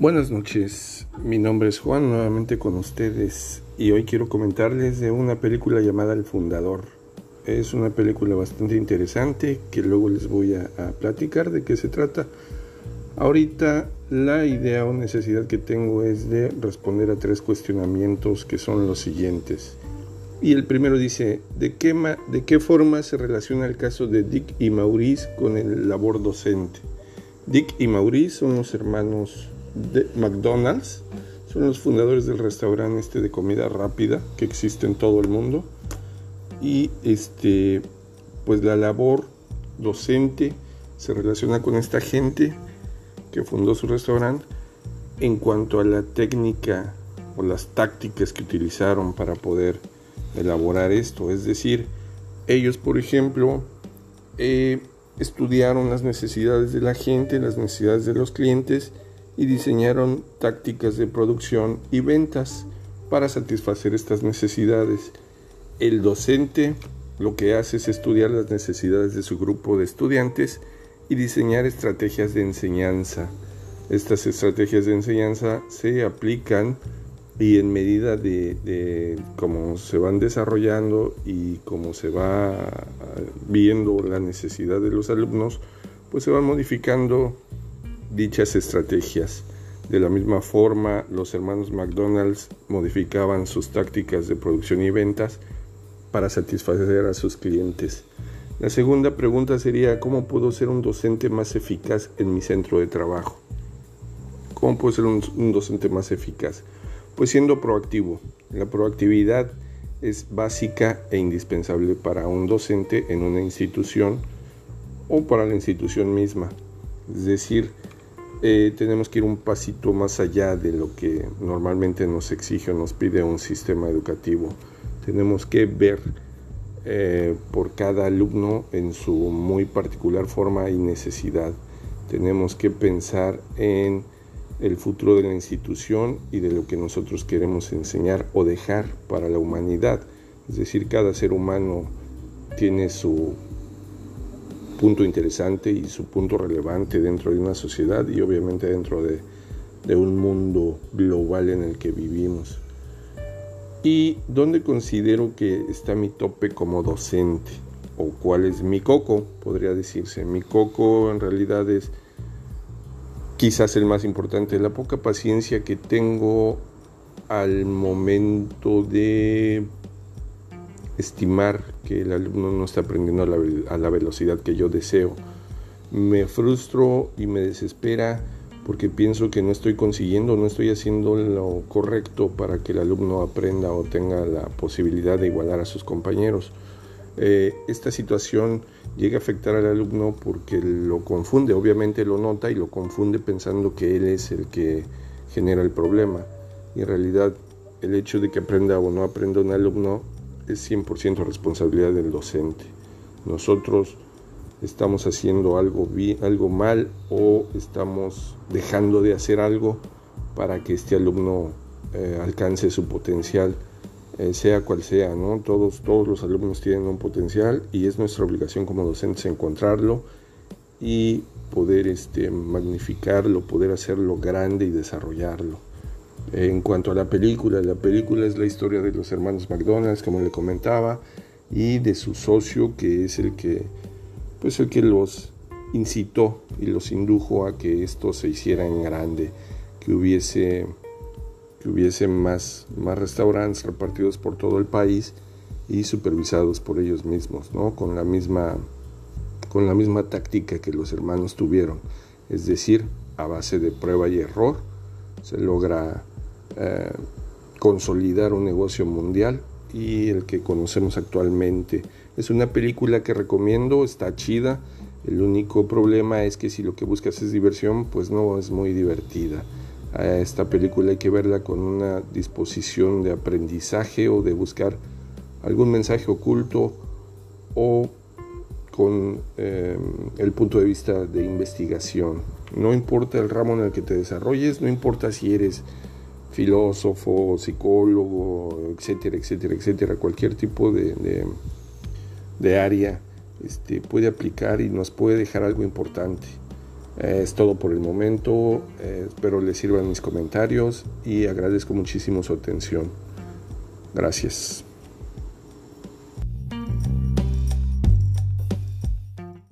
Buenas 0.00 0.30
noches, 0.30 1.08
mi 1.24 1.40
nombre 1.40 1.68
es 1.68 1.80
Juan, 1.80 2.08
nuevamente 2.08 2.56
con 2.56 2.76
ustedes 2.76 3.64
y 3.76 3.90
hoy 3.90 4.04
quiero 4.04 4.28
comentarles 4.28 5.00
de 5.00 5.10
una 5.10 5.40
película 5.40 5.80
llamada 5.80 6.12
El 6.12 6.22
Fundador. 6.22 6.82
Es 7.46 7.74
una 7.74 7.90
película 7.90 8.36
bastante 8.36 8.76
interesante 8.76 9.58
que 9.72 9.82
luego 9.82 10.08
les 10.08 10.28
voy 10.28 10.54
a, 10.54 10.70
platicar 11.00 11.50
de 11.50 11.64
qué 11.64 11.76
se 11.76 11.88
trata. 11.88 12.28
Ahorita 13.16 13.90
la 14.08 14.46
idea 14.46 14.84
o 14.84 14.92
necesidad 14.92 15.48
que 15.48 15.58
tengo 15.58 16.04
es 16.04 16.30
de 16.30 16.48
responder 16.50 17.10
a 17.10 17.16
tres 17.16 17.42
cuestionamientos 17.42 18.44
que 18.44 18.58
son 18.58 18.86
los 18.86 19.00
siguientes. 19.00 19.76
Y 20.40 20.52
el 20.52 20.62
primero 20.62 20.96
dice, 20.96 21.40
¿de 21.58 21.74
qué, 21.74 21.92
¿de 22.30 22.44
qué 22.44 22.60
forma 22.60 23.02
se 23.02 23.16
relaciona 23.16 23.66
el 23.66 23.76
caso 23.76 24.06
de 24.06 24.22
Dick 24.22 24.54
y 24.60 24.70
Maurice 24.70 25.28
con 25.36 25.56
el 25.56 25.88
labor 25.88 26.22
docente? 26.22 26.78
Dick 27.46 27.74
y 27.80 27.88
Maurice 27.88 28.36
son 28.36 28.54
los 28.54 28.74
hermanos 28.74 29.48
de 29.74 30.08
McDonald's. 30.14 31.02
Son 31.52 31.66
los 31.66 31.78
fundadores 31.78 32.26
del 32.26 32.38
restaurante 32.38 33.00
este 33.00 33.20
de 33.20 33.30
comida 33.30 33.68
rápida 33.68 34.20
que 34.36 34.44
existe 34.44 34.86
en 34.86 34.94
todo 34.94 35.20
el 35.20 35.28
mundo. 35.28 35.64
Y 36.60 36.90
este, 37.04 37.82
pues 38.44 38.62
la 38.62 38.76
labor 38.76 39.24
docente 39.78 40.52
se 40.96 41.14
relaciona 41.14 41.62
con 41.62 41.76
esta 41.76 42.00
gente 42.00 42.54
que 43.32 43.44
fundó 43.44 43.74
su 43.74 43.86
restaurante 43.86 44.44
en 45.20 45.36
cuanto 45.36 45.80
a 45.80 45.84
la 45.84 46.02
técnica 46.02 46.94
o 47.36 47.42
las 47.42 47.68
tácticas 47.68 48.32
que 48.32 48.42
utilizaron 48.42 49.14
para 49.14 49.34
poder 49.34 49.78
elaborar 50.36 50.92
esto. 50.92 51.30
Es 51.30 51.44
decir, 51.44 51.86
ellos, 52.46 52.78
por 52.78 52.98
ejemplo, 52.98 53.62
eh, 54.38 54.80
estudiaron 55.18 55.90
las 55.90 56.02
necesidades 56.02 56.72
de 56.72 56.80
la 56.80 56.94
gente, 56.94 57.38
las 57.38 57.56
necesidades 57.56 58.06
de 58.06 58.14
los 58.14 58.30
clientes 58.30 58.92
y 59.38 59.46
diseñaron 59.46 60.24
tácticas 60.40 60.96
de 60.96 61.06
producción 61.06 61.78
y 61.92 62.00
ventas 62.00 62.66
para 63.08 63.28
satisfacer 63.28 63.94
estas 63.94 64.24
necesidades. 64.24 65.12
El 65.78 66.02
docente 66.02 66.74
lo 67.20 67.36
que 67.36 67.54
hace 67.54 67.76
es 67.76 67.86
estudiar 67.86 68.32
las 68.32 68.50
necesidades 68.50 69.14
de 69.14 69.22
su 69.22 69.38
grupo 69.38 69.78
de 69.78 69.84
estudiantes 69.84 70.60
y 71.08 71.14
diseñar 71.14 71.66
estrategias 71.66 72.34
de 72.34 72.42
enseñanza. 72.42 73.30
Estas 73.90 74.26
estrategias 74.26 74.86
de 74.86 74.94
enseñanza 74.94 75.62
se 75.68 76.02
aplican 76.02 76.76
y 77.38 77.58
en 77.58 77.72
medida 77.72 78.16
de, 78.16 79.16
cómo 79.36 79.78
se 79.78 79.98
van 79.98 80.18
desarrollando 80.18 81.14
y 81.24 81.58
cómo 81.58 81.94
se 81.94 82.08
va 82.08 82.88
viendo 83.48 84.00
la 84.00 84.18
necesidad 84.18 84.80
de 84.80 84.90
los 84.90 85.10
alumnos, 85.10 85.60
pues 86.10 86.24
se 86.24 86.32
van 86.32 86.42
modificando 86.42 87.36
dichas 88.10 88.56
estrategias. 88.56 89.44
De 89.88 90.00
la 90.00 90.08
misma 90.08 90.42
forma, 90.42 91.04
los 91.10 91.32
hermanos 91.34 91.72
McDonald's 91.72 92.48
modificaban 92.68 93.46
sus 93.46 93.68
tácticas 93.68 94.28
de 94.28 94.36
producción 94.36 94.82
y 94.82 94.90
ventas 94.90 95.38
para 96.10 96.28
satisfacer 96.28 97.06
a 97.06 97.14
sus 97.14 97.36
clientes. 97.36 98.04
La 98.60 98.70
segunda 98.70 99.16
pregunta 99.16 99.58
sería, 99.58 100.00
¿cómo 100.00 100.26
puedo 100.26 100.50
ser 100.52 100.68
un 100.68 100.82
docente 100.82 101.28
más 101.28 101.54
eficaz 101.54 102.10
en 102.18 102.34
mi 102.34 102.40
centro 102.40 102.80
de 102.80 102.86
trabajo? 102.86 103.38
¿Cómo 104.54 104.76
puedo 104.76 104.92
ser 104.92 105.04
un, 105.04 105.52
docente 105.52 105.88
más 105.88 106.10
eficaz? 106.10 106.64
Pues 107.14 107.30
siendo 107.30 107.60
proactivo. 107.60 108.20
La 108.50 108.66
proactividad 108.66 109.52
es 110.02 110.26
básica 110.30 111.00
e 111.12 111.18
indispensable 111.18 111.94
para 111.94 112.26
un 112.26 112.48
docente 112.48 113.06
en 113.08 113.22
una 113.22 113.40
institución 113.40 114.18
o 115.08 115.22
para 115.22 115.46
la 115.46 115.54
institución 115.54 116.12
misma. 116.12 116.48
Es 117.14 117.26
decir, 117.26 117.70
eh, 118.42 118.72
tenemos 118.76 119.08
que 119.08 119.18
ir 119.18 119.24
un 119.24 119.36
pasito 119.36 119.92
más 119.92 120.20
allá 120.20 120.56
de 120.56 120.72
lo 120.72 120.94
que 120.94 121.26
normalmente 121.40 122.06
nos 122.06 122.30
exige 122.30 122.70
o 122.70 122.74
nos 122.74 122.92
pide 122.92 123.22
un 123.22 123.38
sistema 123.38 123.88
educativo. 123.88 124.48
Tenemos 125.04 125.46
que 125.46 125.66
ver 125.66 126.00
eh, 126.84 127.34
por 127.50 127.72
cada 127.72 128.06
alumno 128.06 128.64
en 128.72 128.92
su 128.92 129.12
muy 129.12 129.64
particular 129.64 130.26
forma 130.26 130.70
y 130.70 130.78
necesidad. 130.78 131.52
Tenemos 132.08 132.54
que 132.54 132.70
pensar 132.70 133.40
en 133.56 134.04
el 134.60 134.76
futuro 134.76 135.16
de 135.16 135.22
la 135.22 135.34
institución 135.34 136.18
y 136.32 136.40
de 136.40 136.50
lo 136.50 136.66
que 136.66 136.76
nosotros 136.76 137.24
queremos 137.24 137.72
enseñar 137.72 138.26
o 138.32 138.44
dejar 138.44 138.86
para 139.08 139.28
la 139.28 139.38
humanidad. 139.38 140.00
Es 140.48 140.56
decir, 140.56 140.88
cada 140.88 141.12
ser 141.14 141.32
humano 141.32 141.84
tiene 142.56 142.88
su 142.88 143.34
punto 144.78 145.04
interesante 145.04 145.70
y 145.70 145.86
su 145.88 146.04
punto 146.04 146.38
relevante 146.38 147.00
dentro 147.00 147.32
de 147.32 147.38
una 147.38 147.54
sociedad 147.54 148.08
y 148.08 148.20
obviamente 148.20 148.68
dentro 148.68 149.02
de, 149.02 149.20
un 149.94 150.16
mundo 150.16 150.78
global 150.92 151.48
en 151.48 151.62
el 151.62 151.78
que 151.78 151.90
vivimos. 151.92 152.58
¿Y 153.82 154.18
dónde 154.28 154.62
considero 154.62 155.32
que 155.34 155.64
está 155.70 155.94
mi 155.94 156.10
tope 156.10 156.50
como 156.50 156.82
docente? 156.82 157.50
¿O 157.96 158.10
cuál 158.10 158.44
es 158.44 158.62
mi 158.62 158.80
coco? 158.80 159.24
Podría 159.42 159.72
decirse. 159.72 160.26
Mi 160.26 160.42
coco 160.42 161.10
en 161.10 161.20
realidad 161.20 161.68
es 161.70 161.90
quizás 163.38 163.76
el 163.76 163.86
más 163.86 164.04
importante, 164.04 164.58
la 164.58 164.70
poca 164.70 164.98
paciencia 164.98 165.64
que 165.64 165.76
tengo 165.76 166.58
al 167.28 167.64
momento 167.64 168.82
de 168.82 169.64
estimar 170.98 171.62
que 171.84 172.02
el 172.02 172.12
alumno 172.12 172.50
no 172.50 172.64
está 172.64 172.80
aprendiendo 172.80 173.22
a 173.22 173.78
la, 173.78 173.90
velocidad 173.90 174.40
que 174.40 174.56
yo 174.56 174.68
deseo. 174.68 175.14
Me 175.90 176.26
frustro 176.26 177.10
y 177.16 177.26
me 177.26 177.40
desespera 177.40 178.20
porque 178.66 178.90
pienso 178.90 179.30
que 179.30 179.40
no 179.40 179.50
estoy 179.50 179.74
consiguiendo, 179.74 180.36
no 180.36 180.44
estoy 180.44 180.68
haciendo 180.68 181.16
lo 181.16 181.62
correcto 181.68 182.28
para 182.28 182.58
que 182.58 182.72
el 182.72 182.80
alumno 182.80 183.22
aprenda 183.22 183.72
o 183.72 183.84
tenga 183.84 184.26
la 184.26 184.42
posibilidad 184.48 185.18
de 185.18 185.28
igualar 185.28 185.60
a 185.60 185.64
sus 185.64 185.84
compañeros. 185.84 186.52
Eh, 187.16 187.54
esta 187.68 187.90
situación 187.90 188.62
llega 188.96 189.16
a 189.16 189.20
afectar 189.20 189.54
al 189.54 189.66
alumno 189.66 190.14
porque 190.22 190.60
lo 190.60 191.04
confunde, 191.04 191.54
obviamente 191.54 192.04
lo 192.04 192.18
nota 192.18 192.50
y 192.50 192.54
lo 192.54 192.66
confunde 192.66 193.18
pensando 193.18 193.74
que 193.74 193.96
él 193.96 194.06
es 194.08 194.30
el 194.32 194.48
que 194.48 194.84
genera 195.32 195.62
el 195.62 195.70
problema. 195.70 196.26
Y 196.74 196.82
en 196.82 196.88
realidad 196.88 197.32
el 197.80 197.94
hecho 197.94 198.20
de 198.20 198.30
que 198.30 198.40
aprenda 198.40 198.78
o 198.78 198.90
no 198.90 199.04
aprenda 199.04 199.40
un 199.40 199.52
alumno 199.52 200.02
es 200.52 200.70
100% 200.70 201.24
responsabilidad 201.24 201.92
del 201.92 202.10
docente. 202.10 202.64
Nosotros 203.24 203.96
estamos 204.62 205.06
haciendo 205.06 205.58
algo, 205.58 205.86
bien, 205.86 206.18
algo 206.22 206.48
mal 206.48 206.88
o 207.10 207.46
estamos 207.54 208.34
dejando 208.52 209.02
de 209.02 209.12
hacer 209.14 209.40
algo 209.40 209.78
para 210.34 210.62
que 210.62 210.74
este 210.74 210.96
alumno 210.96 211.50
eh, 211.94 212.18
alcance 212.22 212.70
su 212.70 212.86
potencial, 212.86 213.54
eh, 214.18 214.34
sea 214.34 214.62
cual 214.62 214.82
sea, 214.82 215.14
¿no? 215.14 215.40
Todos, 215.44 215.80
todos 215.80 216.06
los 216.06 216.22
alumnos 216.22 216.60
tienen 216.60 216.82
un 216.82 216.98
potencial 216.98 217.62
y 217.72 217.86
es 217.86 217.98
nuestra 217.98 218.24
obligación 218.24 218.66
como 218.66 218.84
docentes 218.84 219.26
encontrarlo 219.26 220.02
y 220.80 221.22
poder 221.52 221.88
este, 221.88 222.30
magnificarlo, 222.30 223.40
poder 223.42 223.70
hacerlo 223.70 224.16
grande 224.16 224.66
y 224.66 224.70
desarrollarlo. 224.70 225.67
En 226.32 226.60
cuanto 226.60 226.90
a 226.90 226.94
la 226.94 227.08
película, 227.08 227.60
la 227.62 227.74
película 227.74 228.26
es 228.26 228.36
la 228.36 228.44
historia 228.44 228.82
de 228.82 228.92
los 228.92 229.10
hermanos 229.12 229.48
McDonald's, 229.48 230.02
como 230.02 230.20
le 230.20 230.30
comentaba, 230.30 231.00
y 231.50 231.78
de 231.78 231.94
su 231.94 232.14
socio, 232.14 232.74
que 232.76 233.06
es 233.06 233.18
el 233.18 233.34
que, 233.34 233.64
pues 234.40 234.60
el 234.60 234.68
que 234.68 234.82
los 234.82 235.30
incitó 235.72 236.42
y 236.60 236.66
los 236.66 236.92
indujo 236.92 237.46
a 237.46 237.56
que 237.56 237.82
esto 237.82 238.12
se 238.12 238.28
hiciera 238.28 238.66
en 238.66 238.82
grande, 238.82 239.30
que 239.80 239.94
hubiese, 239.94 240.66
que 241.62 242.08
más, 242.08 242.66
más 242.76 242.98
restaurantes 242.98 243.64
repartidos 243.64 244.18
por 244.18 244.36
todo 244.36 244.58
el 244.58 244.66
país 244.66 245.14
y 245.68 245.84
supervisados 245.84 246.60
por 246.60 246.78
ellos 246.78 247.04
mismos, 247.04 247.54
¿no? 247.54 247.74
con, 247.74 247.94
la 247.94 248.04
misma, 248.04 248.56
con 249.48 249.66
la 249.66 249.74
misma 249.74 250.04
táctica 250.04 250.58
que 250.58 250.72
los 250.72 250.92
hermanos 250.92 251.36
tuvieron, 251.36 251.78
es 252.28 252.44
decir, 252.44 252.84
a 253.16 253.26
base 253.26 253.58
de 253.58 253.70
prueba 253.70 254.08
y 254.08 254.18
error 254.18 254.56
se 255.22 255.38
logra 255.38 256.04
eh, 256.56 256.90
consolidar 257.58 258.32
un 258.32 258.44
negocio 258.44 258.86
mundial 258.86 259.40
y 259.72 260.08
el 260.08 260.24
que 260.24 260.40
conocemos 260.40 260.96
actualmente. 260.96 261.82
Es 262.16 262.30
una 262.30 262.52
película 262.52 263.02
que 263.02 263.14
recomiendo, 263.14 263.84
está 263.84 264.14
chida. 264.16 264.60
El 265.06 265.22
único 265.22 265.66
problema 265.66 266.24
es 266.24 266.36
que 266.36 266.50
si 266.50 266.62
lo 266.62 266.74
que 266.74 266.84
buscas 266.84 267.22
es 267.22 267.32
diversión, 267.32 267.86
pues 267.86 268.10
no 268.10 268.38
es 268.38 268.50
muy 268.50 268.72
divertida. 268.72 269.44
esta 269.98 270.50
película 270.50 270.90
hay 270.90 270.96
que 270.98 271.10
verla 271.10 271.42
con 271.42 271.60
una 271.60 272.02
disposición 272.12 273.02
de 273.02 273.12
aprendizaje 273.12 274.08
o 274.08 274.22
de 274.22 274.32
buscar 274.32 274.76
algún 275.42 275.70
mensaje 275.70 276.10
oculto 276.10 276.72
o 277.54 277.88
con 278.78 279.20
eh, 279.36 279.76
el 280.18 280.32
punto 280.32 280.60
de 280.60 280.64
vista 280.64 281.04
de 281.04 281.24
investigación. 281.24 282.22
No 282.54 282.72
importa 282.72 283.18
el 283.18 283.28
ramo 283.28 283.54
en 283.54 283.60
el 283.60 283.72
que 283.72 283.82
te 283.82 283.94
desarrolles, 283.94 284.60
no 284.60 284.68
importa 284.68 285.10
si 285.10 285.34
eres 285.34 285.64
filósofo, 286.38 287.36
psicólogo, 287.36 288.72
etcétera, 288.78 289.16
etcétera, 289.16 289.54
etcétera, 289.54 289.96
cualquier 289.96 290.36
tipo 290.36 290.70
de, 290.70 290.94
de, 292.38 292.60
área 292.60 293.00
este, 293.44 293.80
puede 293.80 294.06
aplicar 294.06 294.60
y 294.60 294.68
nos 294.70 294.92
puede 294.92 295.16
dejar 295.16 295.42
algo 295.42 295.64
importante. 295.64 296.28
Eh, 297.00 297.22
es 297.24 297.34
todo 297.34 297.56
por 297.56 297.72
el 297.72 297.80
momento. 297.80 298.62
Eh, 298.80 299.06
espero 299.08 299.40
les 299.40 299.58
sirvan 299.58 299.88
mis 299.88 300.00
comentarios 300.00 300.84
y 301.04 301.26
agradezco 301.26 301.74
muchísimo 301.74 302.22
su 302.22 302.34
atención. 302.34 302.88
Gracias. 303.92 304.67